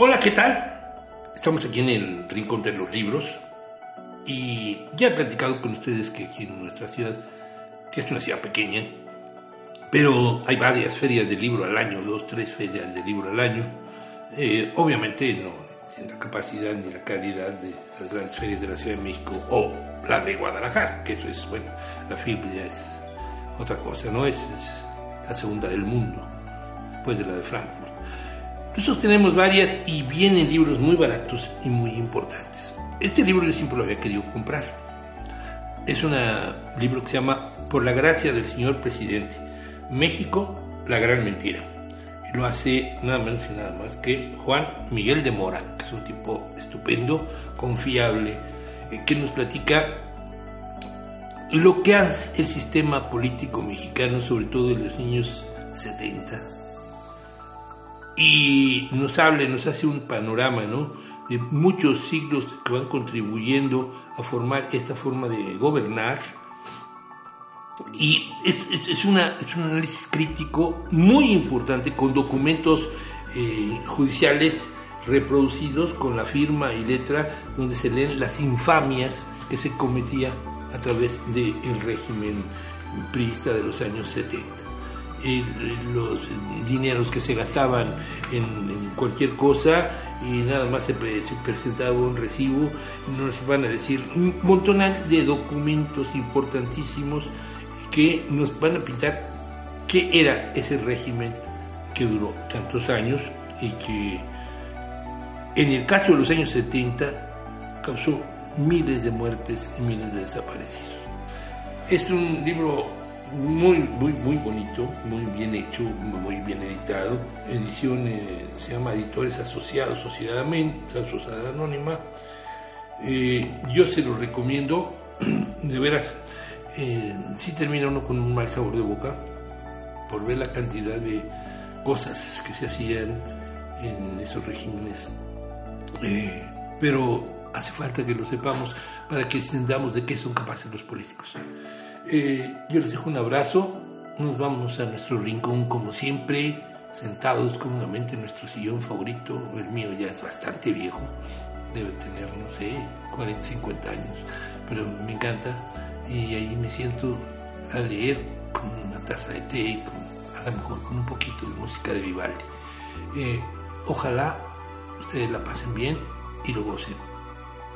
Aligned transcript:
Hola, 0.00 0.20
¿qué 0.20 0.30
tal? 0.30 0.78
Estamos 1.34 1.64
aquí 1.64 1.80
en 1.80 1.88
el 1.88 2.28
Rincón 2.28 2.62
de 2.62 2.70
los 2.70 2.88
Libros 2.88 3.36
y 4.24 4.78
ya 4.94 5.08
he 5.08 5.10
platicado 5.10 5.60
con 5.60 5.72
ustedes 5.72 6.08
que 6.10 6.26
aquí 6.26 6.44
en 6.44 6.62
nuestra 6.62 6.86
ciudad, 6.86 7.16
que 7.90 8.02
es 8.02 8.08
una 8.08 8.20
ciudad 8.20 8.38
pequeña, 8.38 8.86
pero 9.90 10.44
hay 10.46 10.54
varias 10.54 10.96
ferias 10.96 11.28
de 11.28 11.34
libro 11.34 11.64
al 11.64 11.76
año, 11.76 12.00
dos, 12.00 12.28
tres 12.28 12.54
ferias 12.54 12.94
de 12.94 13.02
libro 13.02 13.28
al 13.28 13.40
año. 13.40 13.64
Eh, 14.36 14.72
obviamente 14.76 15.34
no 15.34 15.50
en 15.96 16.08
la 16.08 16.16
capacidad 16.20 16.74
ni 16.74 16.92
la 16.92 17.02
calidad 17.02 17.48
de 17.54 17.74
las 17.98 18.08
grandes 18.08 18.36
ferias 18.36 18.60
de 18.60 18.68
la 18.68 18.76
Ciudad 18.76 18.96
de 18.98 19.02
México 19.02 19.32
o 19.50 19.74
la 20.08 20.20
de 20.20 20.36
Guadalajara, 20.36 21.02
que 21.02 21.14
eso 21.14 21.26
es, 21.26 21.44
bueno, 21.50 21.72
la 22.08 22.16
FIB 22.16 22.54
ya 22.54 22.66
es 22.66 23.00
otra 23.58 23.76
cosa, 23.78 24.12
¿no? 24.12 24.26
Es, 24.26 24.36
es 24.36 24.86
la 25.26 25.34
segunda 25.34 25.66
del 25.66 25.82
mundo, 25.82 26.24
después 26.92 27.18
de 27.18 27.24
la 27.24 27.34
de 27.34 27.42
Frankfurt. 27.42 27.88
Nosotros 28.76 28.98
tenemos 29.00 29.34
varias 29.34 29.70
y 29.86 30.02
vienen 30.02 30.50
libros 30.50 30.78
muy 30.78 30.94
baratos 30.94 31.50
y 31.64 31.68
muy 31.68 31.90
importantes. 31.90 32.74
Este 33.00 33.24
libro 33.24 33.46
yo 33.46 33.52
siempre 33.52 33.76
lo 33.76 33.84
había 33.84 33.98
querido 33.98 34.22
comprar. 34.32 34.64
Es 35.86 36.04
un 36.04 36.14
libro 36.78 37.02
que 37.02 37.08
se 37.08 37.14
llama 37.14 37.48
Por 37.70 37.84
la 37.84 37.92
gracia 37.92 38.32
del 38.32 38.44
señor 38.44 38.76
presidente. 38.76 39.36
México, 39.90 40.60
la 40.86 40.98
gran 40.98 41.24
mentira. 41.24 41.60
Lo 42.34 42.44
hace 42.44 42.98
nada 43.02 43.18
menos 43.18 43.40
y 43.50 43.54
nada 43.54 43.72
más 43.72 43.96
que 43.96 44.34
Juan 44.36 44.66
Miguel 44.90 45.22
de 45.22 45.30
Mora, 45.30 45.62
que 45.78 45.84
es 45.84 45.92
un 45.92 46.04
tipo 46.04 46.46
estupendo, 46.58 47.26
confiable, 47.56 48.36
eh, 48.92 49.00
que 49.06 49.14
nos 49.14 49.30
platica 49.30 49.86
lo 51.50 51.82
que 51.82 51.94
hace 51.94 52.42
el 52.42 52.46
sistema 52.46 53.08
político 53.08 53.62
mexicano, 53.62 54.20
sobre 54.20 54.44
todo 54.46 54.72
en 54.72 54.88
los 54.88 54.98
años 54.98 55.46
70 55.72 56.38
y 58.18 58.88
nos 58.90 59.18
habla, 59.18 59.48
nos 59.48 59.66
hace 59.66 59.86
un 59.86 60.00
panorama, 60.00 60.64
¿no? 60.64 60.92
De 61.28 61.38
muchos 61.38 62.08
siglos 62.08 62.44
que 62.64 62.72
van 62.72 62.86
contribuyendo 62.86 63.94
a 64.16 64.22
formar 64.22 64.68
esta 64.72 64.94
forma 64.96 65.28
de 65.28 65.56
gobernar. 65.56 66.20
Y 67.92 68.32
es, 68.44 68.66
es, 68.70 69.04
una, 69.04 69.36
es 69.40 69.54
un 69.54 69.64
análisis 69.64 70.08
crítico 70.10 70.84
muy 70.90 71.30
importante 71.30 71.94
con 71.94 72.12
documentos 72.12 72.88
eh, 73.36 73.80
judiciales 73.86 74.68
reproducidos 75.06 75.94
con 75.94 76.16
la 76.16 76.24
firma 76.24 76.74
y 76.74 76.84
letra 76.84 77.44
donde 77.56 77.76
se 77.76 77.88
leen 77.88 78.18
las 78.18 78.40
infamias 78.40 79.26
que 79.48 79.56
se 79.56 79.70
cometía 79.76 80.32
a 80.74 80.78
través 80.78 81.14
del 81.32 81.80
régimen 81.80 82.42
priista 83.12 83.52
de 83.52 83.62
los 83.62 83.80
años 83.80 84.08
70 84.08 84.67
los 85.92 86.28
dineros 86.66 87.10
que 87.10 87.20
se 87.20 87.34
gastaban 87.34 87.86
en, 88.32 88.88
cualquier 88.96 89.36
cosa 89.36 89.90
y 90.28 90.38
nada 90.38 90.64
más 90.64 90.84
se, 90.84 90.94
presentaba 91.44 91.92
un 91.92 92.16
recibo, 92.16 92.68
nos 93.16 93.46
van 93.46 93.64
a 93.64 93.68
decir 93.68 94.02
un 94.16 94.34
montón 94.42 94.78
de 95.08 95.24
documentos 95.24 96.08
importantísimos 96.14 97.30
que 97.92 98.26
nos 98.28 98.58
van 98.58 98.76
a 98.76 98.80
pintar 98.80 99.22
qué 99.86 100.10
era 100.12 100.52
ese 100.54 100.78
régimen 100.78 101.34
que 101.94 102.04
duró 102.04 102.34
tantos 102.52 102.88
años 102.88 103.22
y 103.60 103.70
que 103.70 104.20
en 105.54 105.72
el 105.72 105.86
caso 105.86 106.12
de 106.12 106.18
los 106.18 106.30
años 106.30 106.50
70 106.50 107.80
causó 107.82 108.20
miles 108.56 109.02
de 109.02 109.10
muertes 109.10 109.70
y 109.78 109.82
miles 109.82 110.12
de 110.12 110.20
desaparecidos. 110.20 110.94
Es 111.88 112.10
un 112.10 112.42
libro 112.44 112.97
muy, 113.32 113.78
muy, 113.78 114.12
muy 114.12 114.36
bonito, 114.36 114.84
muy 115.04 115.24
bien 115.36 115.54
hecho, 115.54 115.82
muy 115.82 116.36
bien 116.36 116.62
editado. 116.62 117.18
Edición 117.48 118.06
eh, 118.06 118.46
se 118.58 118.72
llama 118.72 118.94
Editores 118.94 119.38
Asociados, 119.38 120.00
Sociedad, 120.00 120.44
Sociedad 121.10 121.48
Anónima. 121.48 121.98
Eh, 123.02 123.50
yo 123.72 123.86
se 123.86 124.02
lo 124.02 124.16
recomiendo, 124.16 124.94
de 125.62 125.78
veras, 125.78 126.16
eh, 126.76 127.14
si 127.36 127.52
termina 127.52 127.88
uno 127.88 128.02
con 128.02 128.18
un 128.18 128.34
mal 128.34 128.48
sabor 128.48 128.74
de 128.74 128.82
boca 128.82 129.14
por 130.08 130.24
ver 130.24 130.38
la 130.38 130.52
cantidad 130.52 130.96
de 130.96 131.22
cosas 131.84 132.42
que 132.46 132.54
se 132.54 132.66
hacían 132.66 133.20
en 133.82 134.20
esos 134.20 134.44
regímenes. 134.44 135.08
pero 136.80 137.50
hace 137.54 137.72
falta 137.72 138.04
que 138.04 138.14
lo 138.14 138.24
sepamos 138.24 138.74
para 139.08 139.28
que 139.28 139.38
entendamos 139.38 139.94
de 139.94 140.04
qué 140.04 140.16
son 140.16 140.32
capaces 140.32 140.70
los 140.70 140.82
políticos. 140.82 141.34
Eh, 142.10 142.54
yo 142.70 142.80
les 142.80 142.90
dejo 142.90 143.10
un 143.10 143.18
abrazo, 143.18 143.82
nos 144.18 144.38
vamos 144.38 144.80
a 144.80 144.86
nuestro 144.86 145.18
rincón 145.18 145.68
como 145.68 145.92
siempre, 145.92 146.58
sentados 146.92 147.58
cómodamente 147.58 148.14
en 148.14 148.22
nuestro 148.22 148.48
sillón 148.48 148.80
favorito, 148.80 149.38
el 149.54 149.66
mío 149.66 149.92
ya 149.92 150.06
es 150.06 150.22
bastante 150.22 150.72
viejo, 150.72 151.00
debe 151.74 151.90
tener, 151.90 152.24
no 152.24 152.58
sé, 152.58 152.72
40, 153.14 153.42
50 153.42 153.90
años, 153.90 154.16
pero 154.70 154.86
me 155.04 155.12
encanta. 155.12 155.54
Y 156.08 156.34
ahí 156.34 156.56
me 156.56 156.70
siento 156.70 157.14
a 157.74 157.80
leer 157.80 158.24
con 158.54 158.70
una 158.88 158.98
taza 159.04 159.32
de 159.32 159.42
té, 159.42 159.82
con, 159.84 160.40
a 160.40 160.50
lo 160.50 160.56
mejor 160.56 160.82
con 160.84 160.98
un 161.00 161.06
poquito 161.06 161.46
de 161.46 161.54
música 161.56 161.92
de 161.92 162.00
Vivaldi. 162.00 162.44
Eh, 163.18 163.38
ojalá 163.86 164.38
ustedes 164.98 165.30
la 165.30 165.44
pasen 165.44 165.74
bien 165.74 165.98
y 166.46 166.52
lo 166.54 166.64
gocen. 166.64 166.94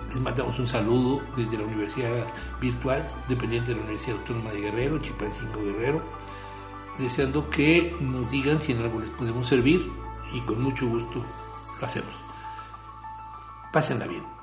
Les 0.08 0.20
mandamos 0.20 0.58
un 0.58 0.66
saludo 0.66 1.22
desde 1.36 1.56
la 1.56 1.64
Universidad 1.64 2.26
Virtual, 2.60 3.06
dependiente 3.28 3.70
de 3.70 3.76
la 3.76 3.82
Universidad 3.84 4.18
Autónoma 4.18 4.50
de 4.50 4.60
Guerrero, 4.60 4.98
Chipancingo 4.98 5.62
Guerrero, 5.62 6.02
deseando 6.98 7.48
que 7.48 7.96
nos 8.00 8.30
digan 8.30 8.60
si 8.60 8.72
en 8.72 8.82
algo 8.82 9.00
les 9.00 9.10
podemos 9.10 9.46
servir 9.46 9.90
y 10.32 10.40
con 10.42 10.62
mucho 10.62 10.86
gusto 10.86 11.24
lo 11.80 11.86
hacemos. 11.86 12.14
Pásenla 13.72 14.06
bien. 14.06 14.41